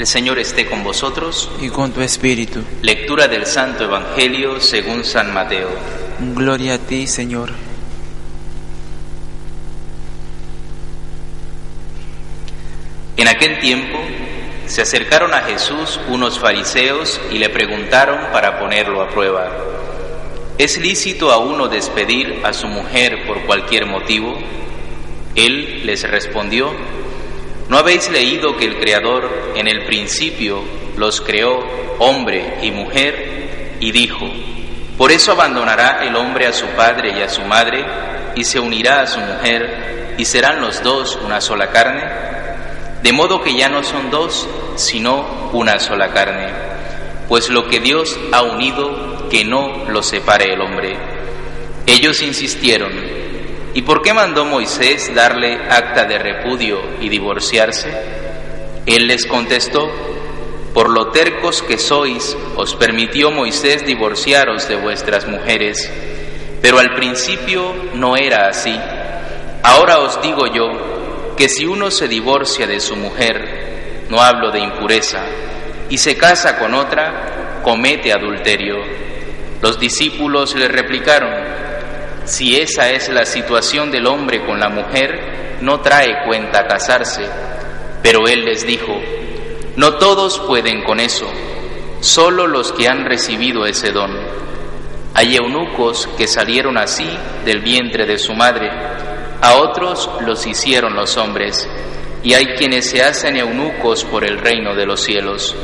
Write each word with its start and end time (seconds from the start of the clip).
El 0.00 0.06
Señor 0.06 0.38
esté 0.38 0.64
con 0.64 0.82
vosotros. 0.82 1.50
Y 1.60 1.68
con 1.68 1.92
tu 1.92 2.00
espíritu. 2.00 2.64
Lectura 2.80 3.28
del 3.28 3.44
Santo 3.44 3.84
Evangelio 3.84 4.58
según 4.58 5.04
San 5.04 5.30
Mateo. 5.34 5.68
Gloria 6.34 6.76
a 6.76 6.78
ti, 6.78 7.06
Señor. 7.06 7.50
En 13.18 13.28
aquel 13.28 13.58
tiempo 13.58 13.98
se 14.64 14.80
acercaron 14.80 15.34
a 15.34 15.42
Jesús 15.42 16.00
unos 16.08 16.38
fariseos 16.38 17.20
y 17.30 17.36
le 17.36 17.50
preguntaron 17.50 18.32
para 18.32 18.58
ponerlo 18.58 19.02
a 19.02 19.10
prueba, 19.10 19.54
¿es 20.56 20.78
lícito 20.78 21.30
a 21.30 21.36
uno 21.36 21.68
despedir 21.68 22.40
a 22.42 22.54
su 22.54 22.68
mujer 22.68 23.26
por 23.26 23.44
cualquier 23.44 23.84
motivo? 23.84 24.34
Él 25.34 25.84
les 25.84 26.10
respondió, 26.10 26.72
¿No 27.70 27.78
habéis 27.78 28.10
leído 28.10 28.56
que 28.56 28.64
el 28.64 28.80
Creador 28.80 29.52
en 29.54 29.68
el 29.68 29.84
principio 29.86 30.60
los 30.96 31.20
creó 31.20 31.60
hombre 32.00 32.58
y 32.62 32.72
mujer? 32.72 33.76
Y 33.78 33.92
dijo, 33.92 34.28
por 34.98 35.12
eso 35.12 35.30
abandonará 35.30 36.00
el 36.02 36.16
hombre 36.16 36.48
a 36.48 36.52
su 36.52 36.66
padre 36.70 37.16
y 37.16 37.22
a 37.22 37.28
su 37.28 37.42
madre, 37.42 37.84
y 38.34 38.42
se 38.42 38.58
unirá 38.58 39.02
a 39.02 39.06
su 39.06 39.20
mujer, 39.20 40.16
y 40.18 40.24
serán 40.24 40.60
los 40.60 40.82
dos 40.82 41.16
una 41.24 41.40
sola 41.40 41.68
carne. 41.70 42.02
De 43.04 43.12
modo 43.12 43.40
que 43.40 43.54
ya 43.54 43.68
no 43.68 43.84
son 43.84 44.10
dos, 44.10 44.48
sino 44.74 45.50
una 45.52 45.78
sola 45.78 46.08
carne. 46.08 46.48
Pues 47.28 47.50
lo 47.50 47.68
que 47.68 47.78
Dios 47.78 48.18
ha 48.32 48.42
unido, 48.42 49.28
que 49.28 49.44
no 49.44 49.88
lo 49.88 50.02
separe 50.02 50.54
el 50.54 50.60
hombre. 50.60 50.98
Ellos 51.86 52.20
insistieron, 52.20 53.19
¿Y 53.72 53.82
por 53.82 54.02
qué 54.02 54.12
mandó 54.12 54.44
Moisés 54.44 55.14
darle 55.14 55.54
acta 55.68 56.04
de 56.04 56.18
repudio 56.18 56.80
y 57.00 57.08
divorciarse? 57.08 57.90
Él 58.86 59.06
les 59.06 59.26
contestó, 59.26 59.88
por 60.74 60.90
lo 60.90 61.10
tercos 61.10 61.62
que 61.62 61.78
sois, 61.78 62.36
os 62.56 62.74
permitió 62.74 63.30
Moisés 63.30 63.84
divorciaros 63.86 64.68
de 64.68 64.76
vuestras 64.76 65.28
mujeres, 65.28 65.90
pero 66.60 66.78
al 66.78 66.94
principio 66.94 67.74
no 67.94 68.16
era 68.16 68.48
así. 68.48 68.76
Ahora 69.62 69.98
os 69.98 70.20
digo 70.20 70.46
yo 70.46 71.34
que 71.36 71.48
si 71.48 71.64
uno 71.66 71.90
se 71.90 72.08
divorcia 72.08 72.66
de 72.66 72.80
su 72.80 72.96
mujer, 72.96 74.06
no 74.08 74.20
hablo 74.20 74.50
de 74.50 74.60
impureza, 74.60 75.24
y 75.88 75.98
se 75.98 76.16
casa 76.16 76.58
con 76.58 76.74
otra, 76.74 77.60
comete 77.62 78.12
adulterio. 78.12 78.76
Los 79.62 79.78
discípulos 79.78 80.54
le 80.54 80.68
replicaron, 80.68 81.30
si 82.24 82.56
esa 82.56 82.90
es 82.90 83.08
la 83.08 83.24
situación 83.24 83.90
del 83.90 84.06
hombre 84.06 84.44
con 84.44 84.60
la 84.60 84.68
mujer, 84.68 85.58
no 85.60 85.80
trae 85.80 86.24
cuenta 86.26 86.66
casarse. 86.66 87.22
Pero 88.02 88.26
él 88.26 88.44
les 88.44 88.66
dijo, 88.66 88.92
no 89.76 89.94
todos 89.94 90.38
pueden 90.40 90.82
con 90.84 91.00
eso, 91.00 91.26
solo 92.00 92.46
los 92.46 92.72
que 92.72 92.88
han 92.88 93.04
recibido 93.04 93.66
ese 93.66 93.92
don. 93.92 94.10
Hay 95.14 95.36
eunucos 95.36 96.08
que 96.16 96.26
salieron 96.26 96.78
así 96.78 97.08
del 97.44 97.60
vientre 97.60 98.06
de 98.06 98.18
su 98.18 98.32
madre, 98.32 98.70
a 99.42 99.56
otros 99.56 100.08
los 100.24 100.46
hicieron 100.46 100.94
los 100.94 101.16
hombres, 101.16 101.68
y 102.22 102.34
hay 102.34 102.54
quienes 102.56 102.88
se 102.88 103.02
hacen 103.02 103.36
eunucos 103.36 104.04
por 104.04 104.24
el 104.24 104.38
reino 104.38 104.74
de 104.74 104.86
los 104.86 105.02
cielos. 105.02 105.54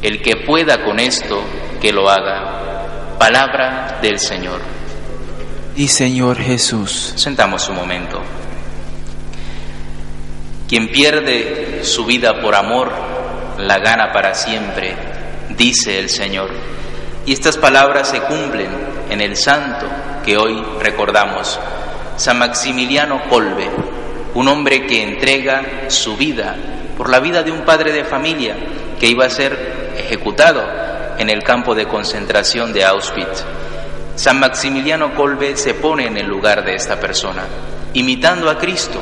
El 0.00 0.22
que 0.22 0.44
pueda 0.46 0.84
con 0.84 1.00
esto, 1.00 1.42
que 1.80 1.92
lo 1.92 2.08
haga. 2.08 3.16
Palabra 3.18 3.98
del 4.00 4.18
Señor 4.20 4.77
y 5.78 5.86
Señor 5.86 6.38
Jesús. 6.38 7.12
Sentamos 7.14 7.68
un 7.68 7.76
momento. 7.76 8.20
Quien 10.68 10.88
pierde 10.88 11.84
su 11.84 12.04
vida 12.04 12.40
por 12.42 12.56
amor, 12.56 12.90
la 13.58 13.78
gana 13.78 14.12
para 14.12 14.34
siempre, 14.34 14.96
dice 15.56 16.00
el 16.00 16.10
Señor. 16.10 16.50
Y 17.26 17.32
estas 17.32 17.56
palabras 17.56 18.08
se 18.08 18.20
cumplen 18.22 18.68
en 19.08 19.20
el 19.20 19.36
santo 19.36 19.86
que 20.24 20.36
hoy 20.36 20.60
recordamos, 20.80 21.60
San 22.16 22.40
Maximiliano 22.40 23.28
Colbe, 23.28 23.70
un 24.34 24.48
hombre 24.48 24.84
que 24.84 25.04
entrega 25.04 25.62
su 25.86 26.16
vida 26.16 26.56
por 26.96 27.08
la 27.08 27.20
vida 27.20 27.44
de 27.44 27.52
un 27.52 27.64
padre 27.64 27.92
de 27.92 28.02
familia 28.02 28.56
que 28.98 29.06
iba 29.06 29.26
a 29.26 29.30
ser 29.30 29.94
ejecutado 29.96 30.60
en 31.18 31.30
el 31.30 31.44
campo 31.44 31.76
de 31.76 31.86
concentración 31.86 32.72
de 32.72 32.84
Auschwitz. 32.84 33.44
San 34.18 34.40
Maximiliano 34.40 35.14
Colbe 35.14 35.56
se 35.56 35.74
pone 35.74 36.08
en 36.08 36.16
el 36.16 36.26
lugar 36.26 36.64
de 36.64 36.74
esta 36.74 36.98
persona, 36.98 37.44
imitando 37.94 38.50
a 38.50 38.58
Cristo 38.58 38.98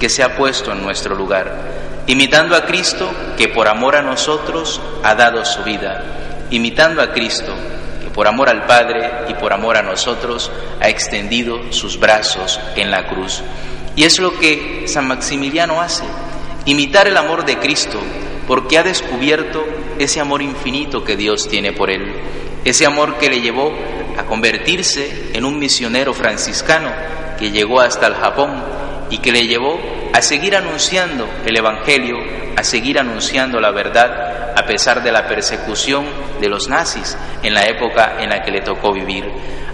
que 0.00 0.08
se 0.08 0.22
ha 0.22 0.38
puesto 0.38 0.72
en 0.72 0.82
nuestro 0.82 1.14
lugar, 1.14 2.02
imitando 2.06 2.56
a 2.56 2.64
Cristo 2.64 3.12
que 3.36 3.48
por 3.48 3.68
amor 3.68 3.94
a 3.94 4.00
nosotros 4.00 4.80
ha 5.02 5.14
dado 5.16 5.44
su 5.44 5.62
vida, 5.64 6.46
imitando 6.48 7.02
a 7.02 7.12
Cristo 7.12 7.54
que 8.02 8.08
por 8.08 8.26
amor 8.26 8.48
al 8.48 8.64
Padre 8.64 9.26
y 9.28 9.34
por 9.34 9.52
amor 9.52 9.76
a 9.76 9.82
nosotros 9.82 10.50
ha 10.80 10.88
extendido 10.88 11.70
sus 11.70 12.00
brazos 12.00 12.58
en 12.74 12.90
la 12.90 13.06
cruz. 13.06 13.42
Y 13.96 14.04
es 14.04 14.18
lo 14.18 14.32
que 14.38 14.84
San 14.86 15.06
Maximiliano 15.06 15.82
hace, 15.82 16.04
imitar 16.64 17.06
el 17.06 17.18
amor 17.18 17.44
de 17.44 17.58
Cristo, 17.58 18.00
porque 18.48 18.78
ha 18.78 18.82
descubierto 18.82 19.62
ese 19.98 20.20
amor 20.20 20.40
infinito 20.40 21.04
que 21.04 21.16
Dios 21.16 21.48
tiene 21.48 21.72
por 21.72 21.90
él, 21.90 22.14
ese 22.64 22.86
amor 22.86 23.18
que 23.18 23.28
le 23.28 23.42
llevó 23.42 23.70
convertirse 24.34 25.30
en 25.32 25.44
un 25.44 25.60
misionero 25.60 26.12
franciscano 26.12 26.90
que 27.38 27.52
llegó 27.52 27.80
hasta 27.80 28.08
el 28.08 28.14
Japón 28.14 28.50
y 29.08 29.18
que 29.18 29.30
le 29.30 29.46
llevó 29.46 29.78
a 30.12 30.20
seguir 30.22 30.56
anunciando 30.56 31.28
el 31.46 31.56
Evangelio, 31.56 32.16
a 32.56 32.64
seguir 32.64 32.98
anunciando 32.98 33.60
la 33.60 33.70
verdad 33.70 34.56
a 34.56 34.66
pesar 34.66 35.04
de 35.04 35.12
la 35.12 35.28
persecución 35.28 36.04
de 36.40 36.48
los 36.48 36.68
nazis 36.68 37.16
en 37.44 37.54
la 37.54 37.66
época 37.66 38.16
en 38.18 38.30
la 38.30 38.42
que 38.42 38.50
le 38.50 38.62
tocó 38.62 38.92
vivir. 38.92 39.24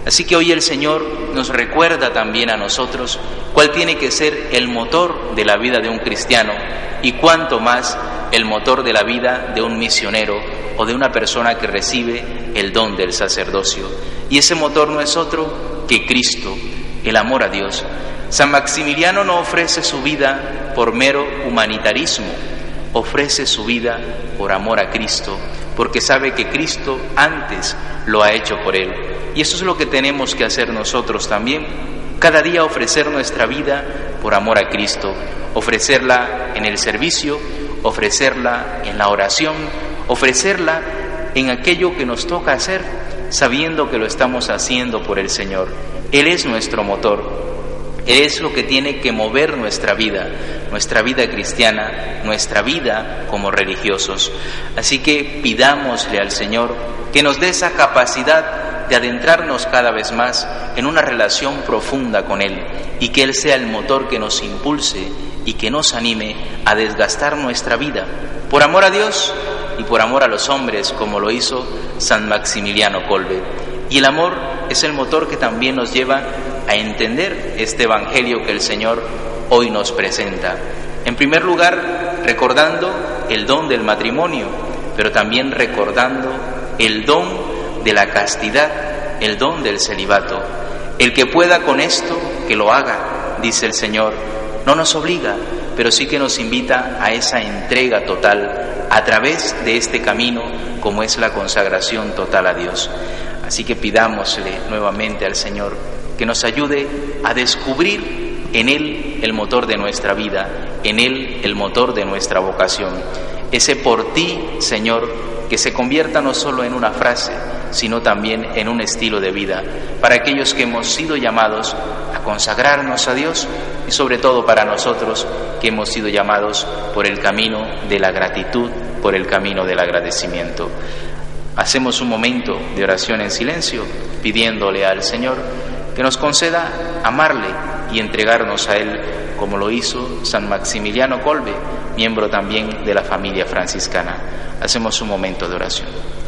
Así 0.05 0.25
que 0.25 0.35
hoy 0.35 0.51
el 0.51 0.61
Señor 0.61 1.31
nos 1.33 1.49
recuerda 1.49 2.13
también 2.13 2.51
a 2.51 2.57
nosotros 2.57 3.17
cuál 3.55 3.71
tiene 3.71 3.95
que 3.95 4.11
ser 4.11 4.49
el 4.51 4.67
motor 4.67 5.33
de 5.33 5.43
la 5.43 5.57
vida 5.57 5.79
de 5.79 5.89
un 5.89 5.97
cristiano 5.97 6.53
y 7.01 7.13
cuánto 7.13 7.59
más 7.59 7.97
el 8.31 8.45
motor 8.45 8.83
de 8.83 8.93
la 8.93 9.01
vida 9.01 9.53
de 9.55 9.63
un 9.63 9.79
misionero 9.79 10.39
o 10.77 10.85
de 10.85 10.93
una 10.93 11.11
persona 11.11 11.57
que 11.57 11.65
recibe 11.65 12.23
el 12.53 12.71
don 12.71 12.95
del 12.95 13.11
sacerdocio. 13.11 13.89
Y 14.31 14.37
ese 14.37 14.55
motor 14.55 14.87
no 14.87 15.01
es 15.01 15.17
otro 15.17 15.85
que 15.87 16.05
Cristo, 16.05 16.55
el 17.03 17.17
amor 17.17 17.43
a 17.43 17.49
Dios. 17.49 17.85
San 18.29 18.49
Maximiliano 18.49 19.25
no 19.25 19.39
ofrece 19.39 19.83
su 19.83 20.01
vida 20.01 20.71
por 20.73 20.93
mero 20.93 21.27
humanitarismo, 21.45 22.31
ofrece 22.93 23.45
su 23.45 23.65
vida 23.65 23.99
por 24.37 24.53
amor 24.53 24.79
a 24.79 24.89
Cristo, 24.89 25.37
porque 25.75 25.99
sabe 25.99 26.33
que 26.33 26.49
Cristo 26.49 26.97
antes 27.17 27.75
lo 28.05 28.23
ha 28.23 28.31
hecho 28.31 28.55
por 28.63 28.77
él. 28.77 28.93
Y 29.35 29.41
eso 29.41 29.57
es 29.57 29.63
lo 29.63 29.77
que 29.77 29.85
tenemos 29.85 30.33
que 30.33 30.45
hacer 30.45 30.69
nosotros 30.69 31.27
también, 31.27 31.67
cada 32.19 32.41
día 32.41 32.63
ofrecer 32.63 33.07
nuestra 33.07 33.45
vida 33.47 33.83
por 34.21 34.33
amor 34.33 34.57
a 34.57 34.69
Cristo, 34.69 35.13
ofrecerla 35.55 36.53
en 36.55 36.63
el 36.63 36.77
servicio, 36.77 37.37
ofrecerla 37.83 38.81
en 38.85 38.97
la 38.97 39.09
oración, 39.09 39.55
ofrecerla 40.07 40.81
en 41.35 41.49
aquello 41.49 41.97
que 41.97 42.05
nos 42.05 42.27
toca 42.27 42.53
hacer, 42.53 42.81
sabiendo 43.31 43.89
que 43.89 43.97
lo 43.97 44.05
estamos 44.05 44.49
haciendo 44.49 45.01
por 45.01 45.17
el 45.17 45.29
Señor. 45.29 45.69
Él 46.11 46.27
es 46.27 46.45
nuestro 46.45 46.83
motor, 46.83 47.23
Él 48.05 48.23
es 48.23 48.41
lo 48.41 48.53
que 48.53 48.63
tiene 48.63 48.99
que 48.99 49.11
mover 49.11 49.57
nuestra 49.57 49.93
vida, 49.93 50.27
nuestra 50.69 51.01
vida 51.01 51.27
cristiana, 51.29 52.21
nuestra 52.23 52.61
vida 52.61 53.25
como 53.29 53.49
religiosos. 53.49 54.31
Así 54.75 54.99
que 54.99 55.39
pidámosle 55.41 56.19
al 56.19 56.31
Señor 56.31 56.75
que 57.11 57.23
nos 57.23 57.39
dé 57.39 57.49
esa 57.49 57.71
capacidad 57.71 58.87
de 58.87 58.97
adentrarnos 58.97 59.65
cada 59.67 59.91
vez 59.91 60.11
más 60.11 60.47
en 60.75 60.85
una 60.85 61.01
relación 61.01 61.61
profunda 61.65 62.25
con 62.25 62.41
Él 62.41 62.61
y 62.99 63.09
que 63.09 63.23
Él 63.23 63.33
sea 63.33 63.55
el 63.55 63.67
motor 63.67 64.09
que 64.09 64.19
nos 64.19 64.43
impulse 64.43 65.07
y 65.45 65.53
que 65.53 65.71
nos 65.71 65.93
anime 65.93 66.35
a 66.65 66.75
desgastar 66.75 67.37
nuestra 67.37 67.77
vida 67.77 68.05
por 68.49 68.63
amor 68.63 68.83
a 68.83 68.89
Dios 68.89 69.33
y 69.81 69.83
por 69.83 69.99
amor 69.99 70.23
a 70.23 70.27
los 70.27 70.47
hombres, 70.49 70.93
como 70.93 71.19
lo 71.19 71.31
hizo 71.31 71.65
San 71.97 72.29
Maximiliano 72.29 73.07
Colbe. 73.07 73.41
Y 73.89 73.97
el 73.97 74.05
amor 74.05 74.33
es 74.69 74.83
el 74.83 74.93
motor 74.93 75.27
que 75.27 75.37
también 75.37 75.75
nos 75.75 75.91
lleva 75.91 76.21
a 76.67 76.75
entender 76.75 77.55
este 77.57 77.83
Evangelio 77.83 78.43
que 78.45 78.51
el 78.51 78.61
Señor 78.61 79.01
hoy 79.49 79.71
nos 79.71 79.91
presenta. 79.91 80.55
En 81.03 81.15
primer 81.15 81.43
lugar, 81.43 82.21
recordando 82.23 83.25
el 83.27 83.47
don 83.47 83.67
del 83.67 83.81
matrimonio, 83.81 84.45
pero 84.95 85.11
también 85.11 85.51
recordando 85.51 86.29
el 86.77 87.03
don 87.03 87.83
de 87.83 87.93
la 87.93 88.11
castidad, 88.11 89.19
el 89.19 89.39
don 89.39 89.63
del 89.63 89.79
celibato. 89.79 90.39
El 90.99 91.11
que 91.11 91.25
pueda 91.25 91.61
con 91.61 91.79
esto, 91.79 92.19
que 92.47 92.55
lo 92.55 92.71
haga, 92.71 93.39
dice 93.41 93.65
el 93.65 93.73
Señor. 93.73 94.13
No 94.63 94.75
nos 94.75 94.93
obliga, 94.93 95.35
pero 95.75 95.91
sí 95.91 96.05
que 96.05 96.19
nos 96.19 96.37
invita 96.37 96.99
a 97.01 97.11
esa 97.11 97.41
entrega 97.41 98.05
total 98.05 98.60
a 98.91 99.05
través 99.05 99.55
de 99.63 99.77
este 99.77 100.01
camino 100.01 100.43
como 100.81 101.01
es 101.01 101.17
la 101.17 101.33
consagración 101.33 102.11
total 102.11 102.47
a 102.47 102.53
Dios. 102.53 102.89
Así 103.45 103.63
que 103.63 103.77
pidámosle 103.77 104.59
nuevamente 104.69 105.25
al 105.25 105.35
Señor 105.35 105.75
que 106.17 106.25
nos 106.25 106.43
ayude 106.43 106.87
a 107.23 107.33
descubrir 107.33 108.49
en 108.51 108.67
Él 108.67 109.19
el 109.21 109.31
motor 109.31 109.65
de 109.65 109.77
nuestra 109.77 110.13
vida, 110.13 110.49
en 110.83 110.99
Él 110.99 111.39
el 111.41 111.55
motor 111.55 111.93
de 111.93 112.03
nuestra 112.03 112.41
vocación. 112.41 112.93
Ese 113.49 113.77
por 113.77 114.13
ti, 114.13 114.39
Señor, 114.59 115.09
que 115.49 115.57
se 115.57 115.71
convierta 115.71 116.21
no 116.21 116.33
solo 116.33 116.65
en 116.65 116.73
una 116.73 116.91
frase, 116.91 117.31
sino 117.71 118.01
también 118.01 118.45
en 118.55 118.67
un 118.67 118.81
estilo 118.81 119.21
de 119.21 119.31
vida, 119.31 119.63
para 120.01 120.15
aquellos 120.15 120.53
que 120.53 120.63
hemos 120.63 120.87
sido 120.87 121.15
llamados 121.15 121.75
a 122.13 122.19
consagrarnos 122.23 123.07
a 123.07 123.13
Dios 123.13 123.47
y 123.87 123.91
sobre 123.91 124.17
todo 124.17 124.45
para 124.45 124.65
nosotros 124.65 125.25
que 125.59 125.69
hemos 125.69 125.89
sido 125.89 126.07
llamados 126.07 126.65
por 126.93 127.07
el 127.07 127.19
camino 127.19 127.65
de 127.87 127.99
la 127.99 128.11
gratitud, 128.11 128.69
por 129.01 129.15
el 129.15 129.27
camino 129.27 129.65
del 129.65 129.79
agradecimiento. 129.79 130.69
Hacemos 131.55 132.01
un 132.01 132.09
momento 132.09 132.57
de 132.75 132.83
oración 132.83 133.21
en 133.21 133.31
silencio, 133.31 133.83
pidiéndole 134.23 134.85
al 134.85 135.03
Señor 135.03 135.37
que 135.95 136.03
nos 136.03 136.17
conceda 136.17 137.01
amarle 137.03 137.47
y 137.91 137.99
entregarnos 137.99 138.69
a 138.69 138.77
Él 138.77 138.99
como 139.37 139.57
lo 139.57 139.69
hizo 139.71 140.23
San 140.23 140.47
Maximiliano 140.47 141.21
Colbe, 141.21 141.53
miembro 141.95 142.29
también 142.29 142.85
de 142.85 142.93
la 142.93 143.01
familia 143.01 143.45
franciscana. 143.45 144.15
Hacemos 144.61 145.01
un 145.01 145.09
momento 145.09 145.49
de 145.49 145.55
oración. 145.55 146.20